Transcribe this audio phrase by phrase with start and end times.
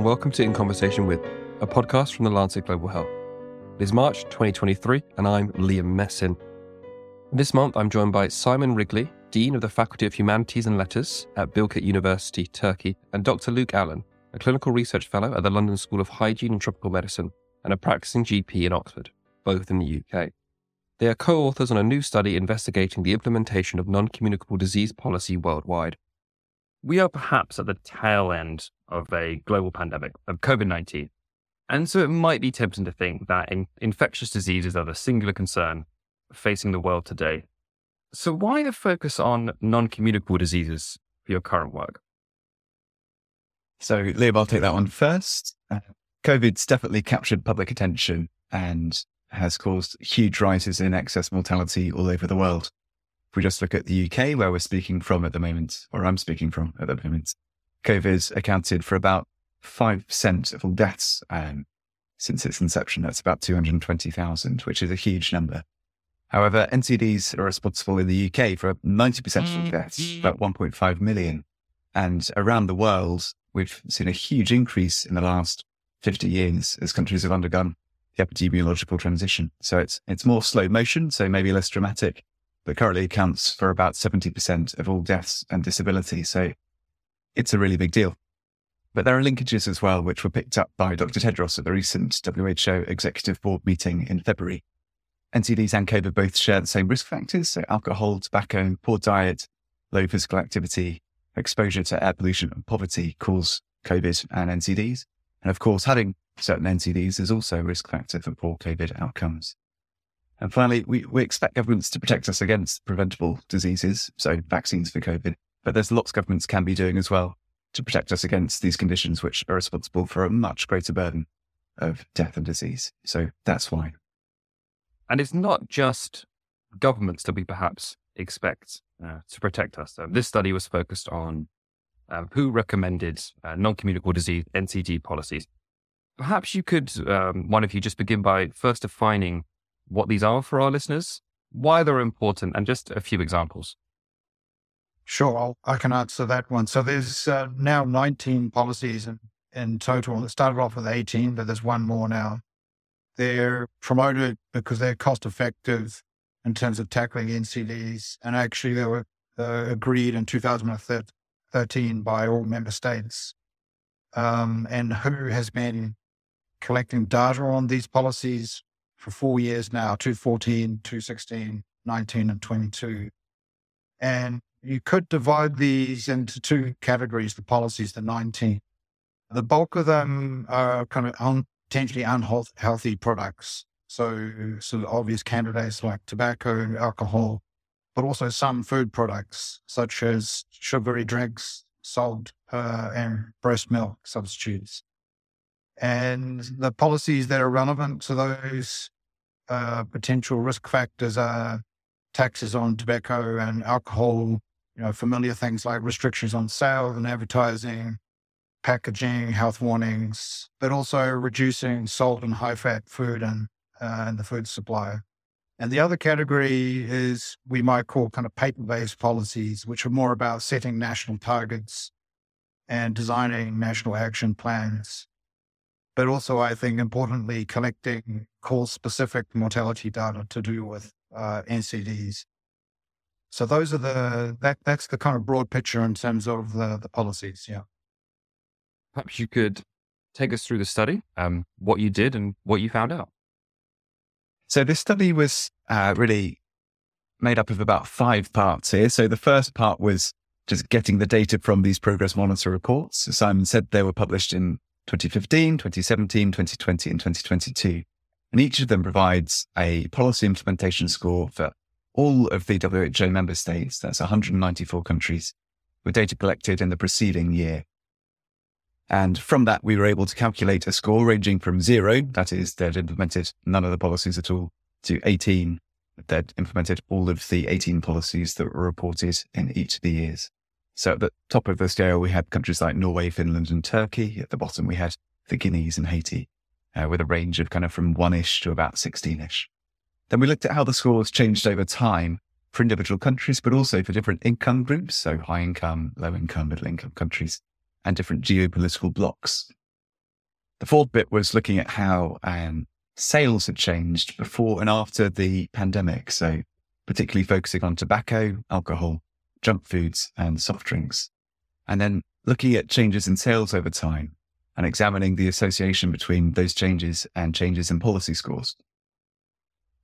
[0.00, 1.20] And welcome to In Conversation with,
[1.60, 3.10] a podcast from the Lancet Global Health.
[3.78, 6.38] It is March 2023, and I'm Liam Messin.
[7.34, 11.26] This month, I'm joined by Simon Wigley, Dean of the Faculty of Humanities and Letters
[11.36, 13.50] at Bilkent University, Turkey, and Dr.
[13.50, 17.30] Luke Allen, a clinical research fellow at the London School of Hygiene and Tropical Medicine
[17.64, 19.10] and a practicing GP in Oxford,
[19.44, 20.30] both in the UK.
[20.98, 24.92] They are co authors on a new study investigating the implementation of non communicable disease
[24.92, 25.98] policy worldwide.
[26.82, 31.10] We are perhaps at the tail end of a global pandemic of COVID 19.
[31.68, 35.32] And so it might be tempting to think that in- infectious diseases are the singular
[35.32, 35.84] concern
[36.32, 37.44] facing the world today.
[38.12, 42.00] So, why the focus on non communicable diseases for your current work?
[43.78, 45.54] So, Liam, I'll take that one first.
[45.70, 45.80] Uh,
[46.24, 52.26] COVID's definitely captured public attention and has caused huge rises in excess mortality all over
[52.26, 52.70] the world.
[53.30, 56.04] If we just look at the UK, where we're speaking from at the moment, or
[56.04, 57.34] I'm speaking from at the moment,
[57.84, 59.28] COVID's accounted for about
[59.62, 61.66] 5% of all deaths um,
[62.18, 63.04] since its inception.
[63.04, 65.62] That's about 220,000, which is a huge number.
[66.28, 71.44] However, NCDs are responsible in the UK for 90% of all deaths, about 1.5 million.
[71.94, 75.64] And around the world, we've seen a huge increase in the last
[76.02, 77.76] 50 years as countries have undergone
[78.16, 79.50] the epidemiological transition.
[79.62, 82.24] So it's, it's more slow motion, so maybe less dramatic,
[82.64, 86.22] but currently accounts for about 70% of all deaths and disability.
[86.22, 86.52] So
[87.34, 88.16] it's a really big deal.
[88.92, 91.20] But there are linkages as well, which were picked up by Dr.
[91.20, 94.64] Tedros at the recent WHO Executive Board meeting in February.
[95.34, 97.48] NCDs and COVID both share the same risk factors.
[97.48, 99.46] So alcohol, tobacco, poor diet,
[99.92, 101.02] low physical activity,
[101.36, 105.04] exposure to air pollution and poverty cause COVID and NCDs.
[105.42, 109.54] And of course, having certain NCDs is also a risk factor for poor COVID outcomes.
[110.40, 115.00] And finally, we, we expect governments to protect us against preventable diseases, so vaccines for
[115.00, 115.34] COVID,
[115.64, 117.36] but there's lots governments can be doing as well
[117.74, 121.26] to protect us against these conditions, which are responsible for a much greater burden
[121.78, 122.92] of death and disease.
[123.04, 123.92] So that's why.
[125.08, 126.24] And it's not just
[126.78, 129.98] governments that we perhaps expect uh, to protect us.
[130.08, 131.48] This study was focused on
[132.08, 135.46] uh, who recommended uh, non communicable disease NCD policies.
[136.16, 139.44] Perhaps you could, um, one of you, just begin by first defining
[139.90, 141.20] what these are for our listeners,
[141.52, 143.76] why they're important, and just a few examples.
[145.04, 146.66] Sure, I'll, i can answer that one.
[146.68, 149.18] So there's uh, now 19 policies in,
[149.52, 150.24] in total.
[150.24, 152.40] It started off with 18, but there's one more now.
[153.16, 156.02] They're promoted because they're cost effective
[156.44, 158.18] in terms of tackling NCDs.
[158.22, 159.04] And actually, they were
[159.38, 163.34] uh, agreed in 2013 by all member states.
[164.14, 165.96] Um, and WHO has been
[166.60, 168.62] collecting data on these policies
[169.00, 173.08] for four years now 2014, 2016, 19, and 22.
[173.98, 178.60] And you could divide these into two categories the policies, the 19.
[179.30, 183.64] The bulk of them are kind of un, potentially unhealthy products.
[183.86, 187.42] So, sort of obvious candidates like tobacco, and alcohol,
[187.96, 194.84] but also some food products such as sugary drinks, salt, uh, and breast milk substitutes.
[195.80, 198.90] And the policies that are relevant to those
[199.48, 201.62] uh, potential risk factors are
[202.12, 204.40] taxes on tobacco and alcohol,
[204.76, 207.96] you know, familiar things like restrictions on sales and advertising,
[208.62, 213.48] packaging, health warnings, but also reducing salt and high fat food and,
[213.80, 214.96] uh, and the food supply.
[215.58, 219.90] And the other category is we might call kind of paper based policies, which are
[219.90, 221.90] more about setting national targets
[222.68, 225.06] and designing national action plans.
[226.00, 232.24] But also, I think importantly, collecting cause specific mortality data to do with uh, NCDs.
[233.28, 236.78] So those are the that that's the kind of broad picture in terms of the,
[236.80, 237.44] the policies.
[237.50, 237.64] Yeah.
[238.94, 239.60] Perhaps you could
[240.14, 243.10] take us through the study, um, what you did and what you found out.
[244.48, 246.38] So this study was uh, really
[247.20, 248.88] made up of about five parts here.
[248.88, 250.14] So the first part was
[250.46, 253.06] just getting the data from these progress monitor reports.
[253.06, 254.60] As Simon said, they were published in
[254.98, 257.82] 2015, 2017, 2020, and 2022.
[258.32, 261.52] And each of them provides a policy implementation score for
[261.94, 263.78] all of the WHO member states.
[263.78, 265.34] That's 194 countries
[265.84, 267.64] with data collected in the preceding year.
[268.88, 272.54] And from that, we were able to calculate a score ranging from zero, that is,
[272.54, 274.50] they'd implemented none of the policies at all,
[274.82, 275.60] to 18,
[276.08, 280.30] they'd implemented all of the 18 policies that were reported in each of the years.
[280.74, 284.18] So at the top of the scale, we had countries like Norway, Finland, and Turkey.
[284.20, 284.94] At the bottom, we had
[285.28, 286.28] the Guineas and Haiti,
[286.74, 289.50] uh, with a range of kind of from one ish to about 16 ish.
[290.08, 292.18] Then we looked at how the scores changed over time
[292.52, 294.96] for individual countries, but also for different income groups.
[294.96, 297.40] So high income, low income, middle income countries.
[297.82, 299.50] and different geopolitical blocks.
[300.58, 305.48] The fourth bit was looking at how um, sales had changed before and after the
[305.54, 306.10] pandemic.
[306.10, 306.42] So,
[306.86, 309.00] particularly focusing on tobacco, alcohol,
[309.42, 311.10] junk foods, and soft drinks.
[311.66, 314.16] And then looking at changes in sales over time
[314.56, 318.56] and examining the association between those changes and changes in policy scores.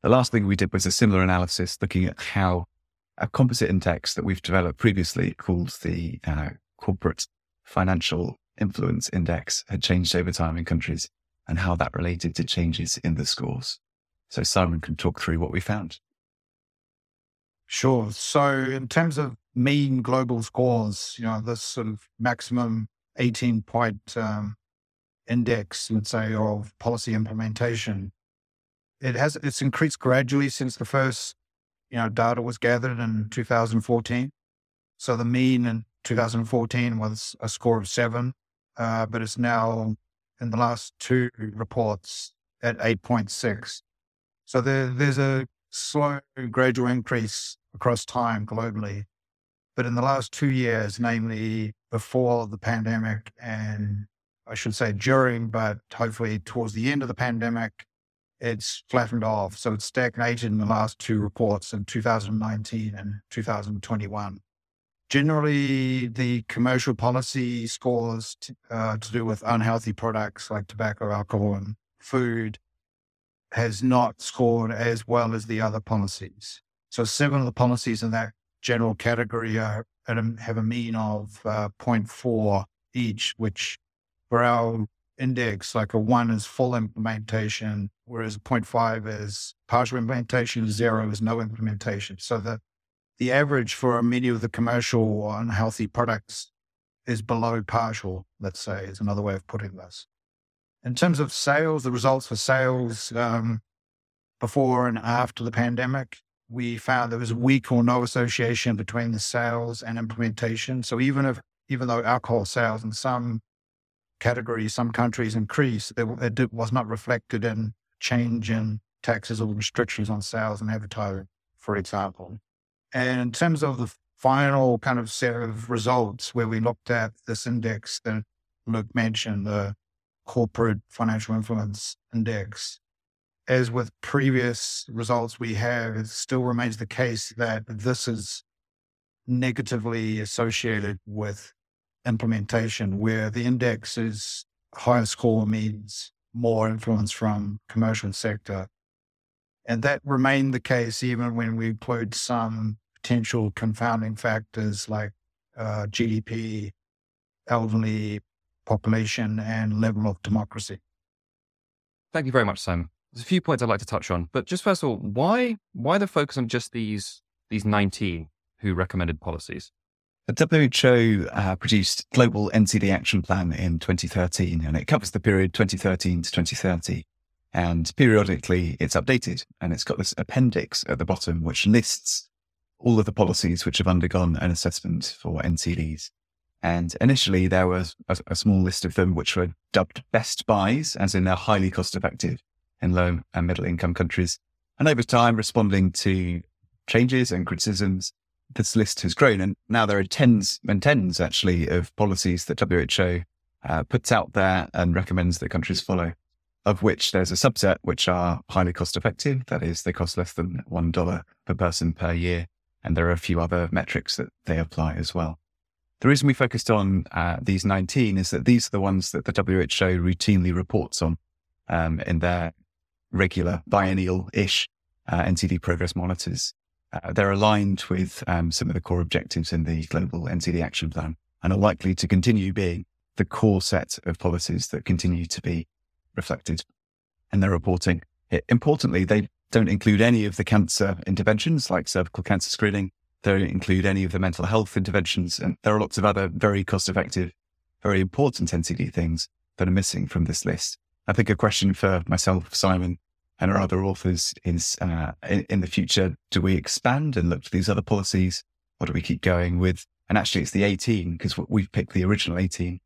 [0.02, 2.66] The last thing we did was a similar analysis looking at how
[3.18, 7.26] a composite index that we've developed previously called the uh, Corporate
[7.64, 11.08] Financial Influence Index had changed over time in countries
[11.48, 13.78] and how that related to changes in the scores.
[14.28, 16.00] So Simon can talk through what we found.
[17.66, 18.10] Sure.
[18.12, 24.16] So in terms of mean global scores, you know, this sort of maximum 18 point
[24.16, 24.56] um,
[25.28, 28.12] index, let's say, of policy implementation,
[29.00, 31.34] it has, it's increased gradually since the first,
[31.90, 34.30] you know, data was gathered in 2014.
[34.98, 38.32] So the mean in 2014 was a score of seven,
[38.76, 39.96] uh, but it's now
[40.40, 42.32] in the last two reports
[42.62, 43.82] at 8.6.
[44.44, 46.20] So there, there's a slow,
[46.50, 49.04] gradual increase across time globally.
[49.74, 54.06] But in the last two years, namely before the pandemic and
[54.46, 57.72] I should say during, but hopefully towards the end of the pandemic,
[58.40, 59.56] it's flattened off.
[59.56, 64.40] So it's stagnated in the last two reports in 2019 and 2021
[65.08, 71.54] generally the commercial policy scores t- uh, to do with unhealthy products like tobacco, alcohol,
[71.54, 72.58] and food
[73.56, 76.60] has not scored as well as the other policies.
[76.90, 78.32] So seven of the policies in that
[78.62, 82.64] general category are, have a mean of uh, 0.4
[82.94, 83.78] each, which
[84.28, 84.86] for our
[85.18, 91.40] index, like a one is full implementation, whereas 0.5 is partial implementation, zero is no
[91.40, 92.18] implementation.
[92.18, 92.60] So the
[93.18, 96.52] the average for many of the commercial unhealthy products
[97.06, 100.06] is below partial, let's say, is another way of putting this.
[100.84, 103.61] In terms of sales, the results for sales um,
[104.40, 106.19] before and after the pandemic,
[106.49, 110.82] we found there was weak or no association between the sales and implementation.
[110.82, 113.40] So even if, even though alcohol sales in some
[114.20, 120.08] categories, some countries increased, it, it was not reflected in change in taxes or restrictions
[120.08, 121.26] on sales and advertising,
[121.56, 122.38] for example.
[122.94, 127.12] And in terms of the final kind of set of results where we looked at
[127.26, 128.23] this index that
[128.67, 129.75] Luke mentioned, the
[130.26, 132.81] corporate financial influence index,
[133.49, 138.43] as with previous results we have, it still remains the case that this is
[139.26, 141.52] negatively associated with
[142.05, 144.44] implementation, where the index is
[144.75, 148.69] higher score means more influence from commercial sector.
[149.67, 155.12] And that remained the case even when we include some potential confounding factors like
[155.56, 156.73] uh, GDP,
[157.49, 158.20] elderly
[158.66, 160.80] population, and level of democracy.
[162.12, 162.90] Thank you very much, Simon.
[163.12, 165.56] There's a few points I'd like to touch on, but just first of all, why
[165.72, 168.28] why the focus on just these these 19
[168.60, 169.72] who recommended policies?
[170.26, 175.54] The WHO uh, produced Global NCD Action Plan in 2013, and it covers the period
[175.54, 177.04] 2013 to 2030.
[177.52, 182.28] And periodically it's updated and it's got this appendix at the bottom, which lists
[182.78, 186.11] all of the policies which have undergone an assessment for NCDs.
[186.62, 190.96] And initially there was a, a small list of them which were dubbed best buys,
[190.96, 192.40] as in they're highly cost effective
[192.80, 194.38] in low and middle income countries.
[194.78, 196.42] And over time, responding to
[196.86, 198.12] changes and criticisms,
[198.54, 199.40] this list has grown.
[199.40, 203.22] And now there are tens and tens actually of policies that WHO
[203.68, 206.12] uh, puts out there and recommends that countries follow
[206.66, 209.46] of which there's a subset which are highly cost effective.
[209.46, 212.48] That is, they cost less than $1 per person per year.
[212.82, 215.38] And there are a few other metrics that they apply as well.
[216.06, 219.25] The reason we focused on uh, these 19 is that these are the ones that
[219.25, 221.18] the WHO routinely reports on
[221.68, 222.52] um, in their
[223.10, 224.68] regular biennial ish
[225.08, 226.54] uh, NCD progress monitors.
[226.92, 230.90] Uh, they're aligned with um, some of the core objectives in the global NCD action
[230.90, 232.86] plan and are likely to continue being
[233.16, 235.66] the core set of policies that continue to be
[236.14, 236.62] reflected
[237.32, 238.00] in their reporting.
[238.48, 242.92] Importantly, they don't include any of the cancer interventions like cervical cancer screening.
[243.23, 245.38] Don't include any of the mental health interventions.
[245.38, 247.32] And there are lots of other very cost effective,
[247.82, 250.78] very important NCD things that are missing from this list.
[251.08, 252.99] I think a question for myself, Simon,
[253.38, 257.42] and our other authors is uh, in, in, the future, do we expand and look
[257.44, 258.42] to these other policies
[258.80, 259.87] or do we keep going with?
[260.08, 262.80] And actually, it's the 18 because we've picked the original 18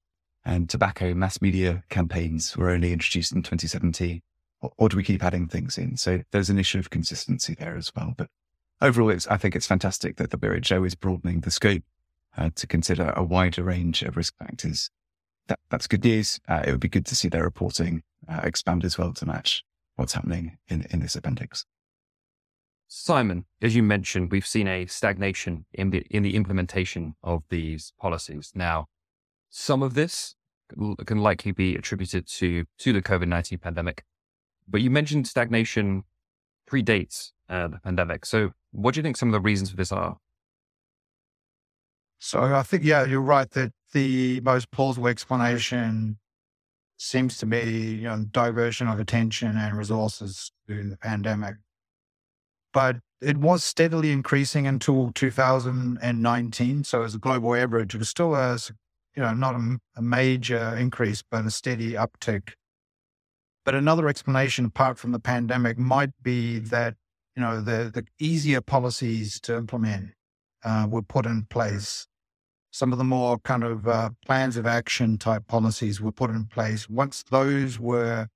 [0.45, 4.23] and tobacco mass media campaigns were only introduced in 2017?
[4.63, 5.97] Or, or, do we keep adding things in?
[5.97, 8.13] So there's an issue of consistency there as well.
[8.17, 8.29] But
[8.81, 11.83] overall, I think it's fantastic that the WHO is broadening the scope
[12.37, 14.91] uh, to consider a wider range of risk factors
[15.51, 16.41] that, that's good news.
[16.49, 19.63] Uh, it would be good to see their reporting uh, expand as well to match
[19.97, 21.67] what's happening in, in this appendix.
[22.89, 27.93] Simon, as you mentioned, we've seen a stagnation in the, in the implementation of these
[28.01, 28.53] policies.
[28.55, 28.87] Now,
[29.51, 30.35] some of this
[31.07, 34.05] can likely be attributed to, to the COVID 19 pandemic,
[34.69, 36.05] but you mentioned stagnation
[36.69, 38.25] predates uh, the pandemic.
[38.25, 40.17] So, what do you think some of the reasons for this are?
[42.19, 46.19] So, I think, yeah, you're right that the most plausible explanation
[46.99, 51.55] seems to be you know diversion of attention and resources during the pandemic
[52.73, 56.85] but it was steadily increasing until 2019.
[56.85, 58.59] So as a global average, it was still a,
[59.15, 62.53] you know, not a, a major increase, but a steady uptick.
[63.65, 66.95] But another explanation apart from the pandemic might be that,
[67.41, 70.11] you know, the, the easier policies to implement
[70.63, 72.07] uh, were put in place.
[72.71, 76.45] Some of the more kind of uh, plans of action type policies were put in
[76.45, 76.91] place.
[76.91, 78.29] Once those were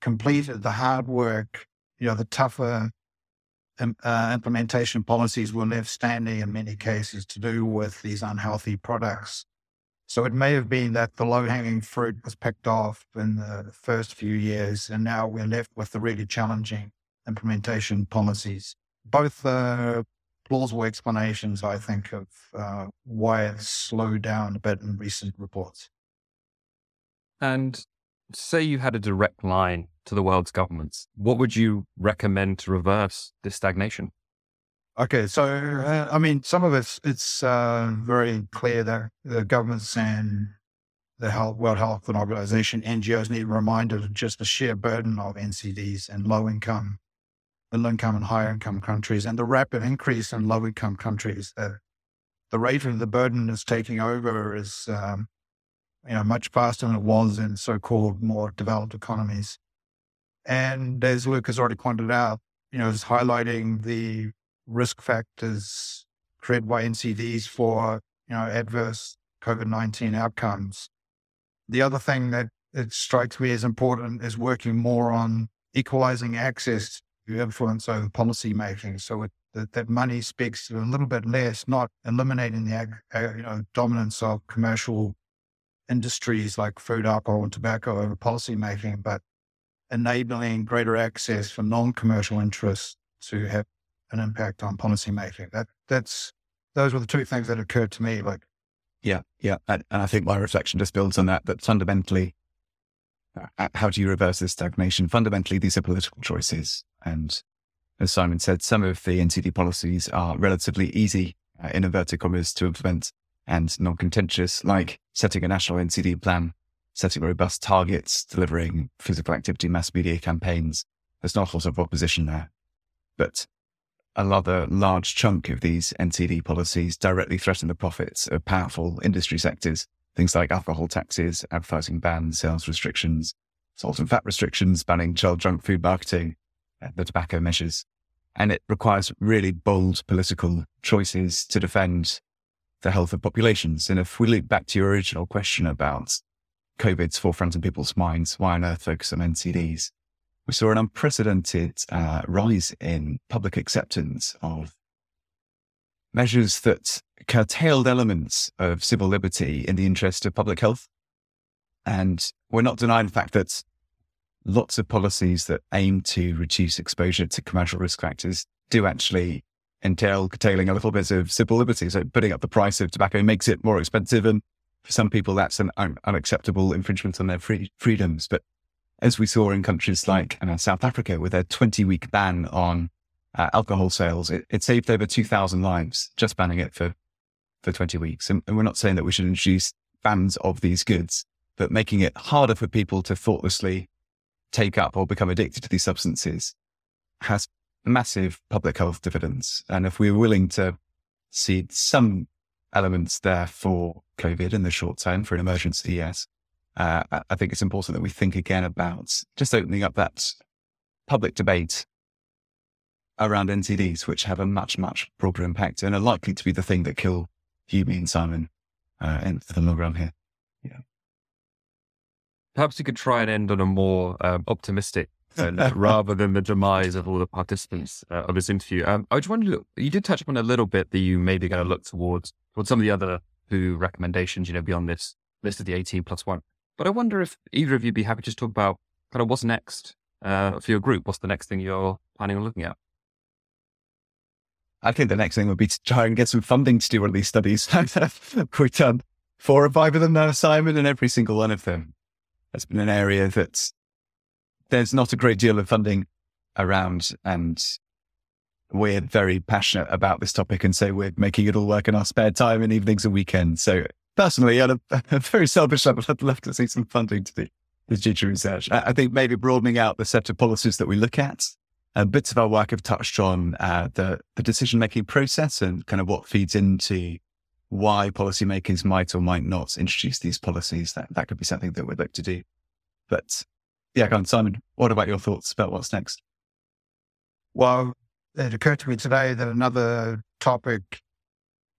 [0.00, 1.66] completed, the hard work,
[1.98, 2.92] you know, the tougher
[3.78, 9.44] uh, implementation policies were left standing in many cases to do with these unhealthy products.
[10.06, 13.70] So it may have been that the low hanging fruit was picked off in the
[13.70, 16.92] first few years, and now we're left with the really challenging
[17.26, 18.76] implementation policies.
[19.04, 20.02] Both uh,
[20.48, 25.88] plausible explanations, I think, of uh, why it's slowed down a bit in recent reports.
[27.40, 27.84] And
[28.32, 32.70] say you had a direct line to the world's governments, what would you recommend to
[32.70, 34.12] reverse this stagnation?
[34.98, 39.94] Okay, so uh, I mean, some of it's it's uh, very clear that the governments
[39.94, 40.48] and
[41.18, 46.08] the Health, World Health Organization, NGOs need reminded of just the sheer burden of NCDs
[46.08, 46.98] and low income,
[47.76, 51.52] middle income and higher income countries, and the rapid increase in low income countries.
[51.56, 51.70] Uh,
[52.50, 55.26] the rate of the burden is taking over is um,
[56.06, 59.58] you know much faster than it was in so-called more developed economies.
[60.46, 62.38] And as Luke has already pointed out,
[62.70, 64.30] you know, is highlighting the
[64.66, 66.06] risk factors
[66.40, 70.88] created by NCDs for, you know, adverse COVID-19 outcomes.
[71.68, 77.00] The other thing that it strikes me as important is working more on equalizing access
[77.28, 78.98] influence over policy making.
[78.98, 83.42] So it, that, that money speaks a little bit less, not eliminating the uh, you
[83.42, 85.14] know dominance of commercial
[85.88, 89.22] industries like food, alcohol, and tobacco over policy making, but
[89.90, 93.66] enabling greater access for non-commercial interests to have
[94.12, 95.48] an impact on policy making.
[95.52, 96.32] That that's
[96.74, 98.22] those were the two things that occurred to me.
[98.22, 98.44] Like,
[99.02, 101.46] yeah, yeah, and, and I think my reflection just builds on that.
[101.46, 102.34] That fundamentally,
[103.74, 105.08] how do you reverse this stagnation?
[105.08, 107.42] Fundamentally, these are political choices, and
[107.98, 112.52] as Simon said, some of the NCD policies are relatively easy, uh, in inverted commas,
[112.54, 113.12] to implement
[113.46, 116.52] and non-contentious, like setting a national NCD plan
[116.96, 120.86] setting robust targets, delivering physical activity mass media campaigns.
[121.20, 122.50] There's not a lot of opposition there.
[123.18, 123.46] But
[124.16, 129.86] another large chunk of these NCD policies directly threaten the profits of powerful industry sectors,
[130.16, 133.34] things like alcohol taxes, advertising bans, sales restrictions,
[133.74, 136.36] salt and fat restrictions, banning child junk food marketing,
[136.96, 137.84] the tobacco measures.
[138.34, 142.20] And it requires really bold political choices to defend
[142.82, 143.88] the health of populations.
[143.88, 146.18] And if we look back to your original question about
[146.78, 148.38] COVID's forefront in people's minds.
[148.38, 149.90] Why on earth focus on NCDs?
[150.46, 154.74] We saw an unprecedented uh, rise in public acceptance of
[156.16, 160.88] measures that curtailed elements of civil liberty in the interest of public health.
[161.84, 163.62] And we're not denying the fact that
[164.44, 169.44] lots of policies that aim to reduce exposure to commercial risk factors do actually
[169.84, 171.88] entail curtailing a little bit of civil liberty.
[171.90, 174.42] So putting up the price of tobacco makes it more expensive and
[174.82, 178.28] for some people, that's an un- unacceptable infringement on their free- freedoms.
[178.28, 178.42] But
[179.02, 182.90] as we saw in countries like uh, South Africa with their 20 week ban on
[183.36, 186.94] uh, alcohol sales, it, it, saved over 2,000 lives just banning it for,
[187.62, 188.30] for 20 weeks.
[188.30, 191.24] And, and we're not saying that we should introduce bans of these goods,
[191.56, 193.88] but making it harder for people to thoughtlessly
[194.52, 196.54] take up or become addicted to these substances
[197.22, 197.48] has
[197.84, 199.64] massive public health dividends.
[199.68, 200.78] And if we're willing to
[201.30, 202.28] see some
[202.72, 206.26] elements there for COVID in the short term for an emergency, yes.
[206.76, 210.32] Uh, I think it's important that we think again about just opening up that
[211.06, 211.86] public debate
[213.18, 216.62] around NCDs, which have a much, much broader impact and are likely to be the
[216.62, 217.28] thing that kill
[217.68, 218.50] you, me, and Simon
[219.00, 220.12] uh, in the long run here.
[220.62, 220.80] Yeah.
[222.54, 225.08] Perhaps you could try and end on a more um, optimistic
[225.74, 228.84] rather than the demise of all the participants uh, of this interview.
[228.86, 231.62] Um, I just wanted you did touch upon a little bit that you maybe going
[231.62, 233.20] to look towards, towards some of the other
[233.50, 236.42] WHO recommendations, you know, beyond this list of the 18 plus one.
[236.78, 238.78] But I wonder if either of you be happy to just talk about
[239.12, 241.06] kind of what's next uh, for your group.
[241.06, 242.76] What's the next thing you're planning on looking at?
[244.82, 247.00] I think the next thing would be to try and get some funding to do
[247.00, 247.68] one of these studies.
[248.58, 249.00] We've done um,
[249.38, 251.94] four or five of them now, Simon, and every single one of them
[252.52, 253.72] has been an area that
[254.70, 256.06] there's not a great deal of funding
[256.58, 257.10] around.
[257.24, 257.62] And
[258.72, 260.64] we're very passionate about this topic.
[260.64, 263.62] And so we're making it all work in our spare time and evenings and weekends.
[263.62, 264.80] So personally, on a,
[265.10, 267.46] a very selfish level, I'd love to see some funding to do
[267.88, 268.70] the future research.
[268.70, 271.46] I, I, think maybe broadening out the set of policies that we look at.
[272.04, 276.00] Bits of our work have touched on uh, the, the decision making process and kind
[276.00, 277.16] of what feeds into
[277.70, 280.92] why policymakers might or might not introduce these policies.
[280.92, 282.42] That that could be something that we'd like to do.
[283.08, 283.44] But
[283.94, 284.60] yeah, go on, Simon.
[284.74, 286.22] What about your thoughts about what's next?
[287.54, 287.94] Well,
[288.34, 291.00] it occurred to me today that another topic,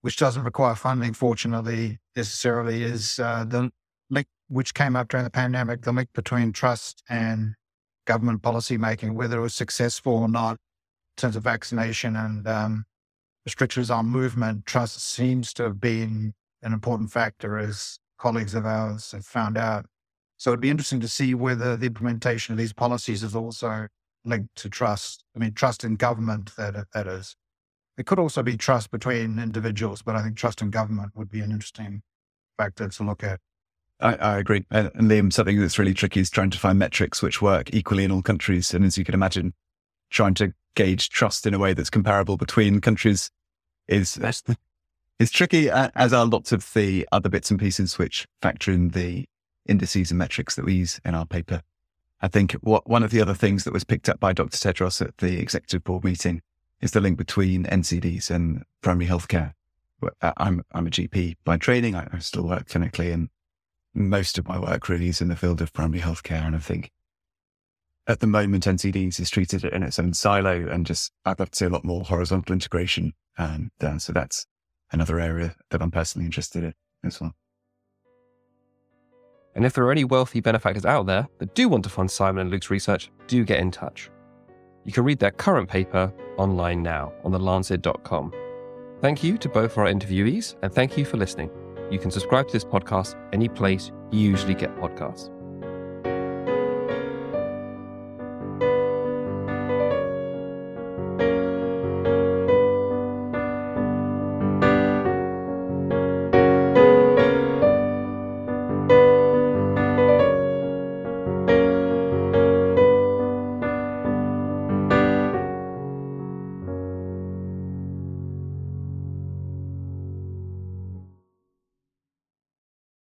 [0.01, 3.69] which doesn't require funding, fortunately, necessarily, is uh, the
[4.09, 7.53] link which came up during the pandemic, the link between trust and
[8.07, 12.85] government policy making, whether it was successful or not in terms of vaccination and um,
[13.45, 14.65] restrictions on movement.
[14.65, 16.33] Trust seems to have been
[16.63, 19.85] an important factor, as colleagues of ours have found out.
[20.37, 23.87] So it'd be interesting to see whether the implementation of these policies is also
[24.25, 25.23] linked to trust.
[25.35, 27.35] I mean, trust in government, that, that is.
[27.97, 31.39] It could also be trust between individuals, but I think trust in government would be
[31.41, 32.01] an interesting
[32.57, 33.39] factor to look at.
[33.99, 34.65] I, I agree.
[34.69, 38.03] And, and Liam, something that's really tricky is trying to find metrics which work equally
[38.03, 38.73] in all countries.
[38.73, 39.53] And as you can imagine,
[40.09, 43.31] trying to gauge trust in a way that's comparable between countries
[43.87, 44.19] is
[45.19, 49.25] is tricky, as are lots of the other bits and pieces which factor in the
[49.65, 51.61] indices and metrics that we use in our paper.
[52.21, 54.57] I think what, one of the other things that was picked up by Dr.
[54.57, 56.41] Tedros at the executive board meeting
[56.81, 59.53] is the link between NCDs and primary healthcare.
[60.21, 61.95] I'm, I'm a GP by training.
[61.95, 63.29] I, I still work clinically and
[63.97, 66.45] most of my work really is in the field of primary healthcare.
[66.45, 66.91] And I think
[68.07, 71.57] at the moment, NCDs is treated in its own silo and just, I'd love to
[71.57, 73.13] see a lot more horizontal integration.
[73.37, 74.45] And uh, so that's
[74.91, 77.33] another area that I'm personally interested in as well.
[79.55, 82.41] And if there are any wealthy benefactors out there that do want to fund Simon
[82.41, 84.11] and Luke's research, do get in touch.
[84.85, 88.33] You can read their current paper online now on thelancet.com.
[89.01, 91.49] Thank you to both our interviewees, and thank you for listening.
[91.89, 95.36] You can subscribe to this podcast any place you usually get podcasts.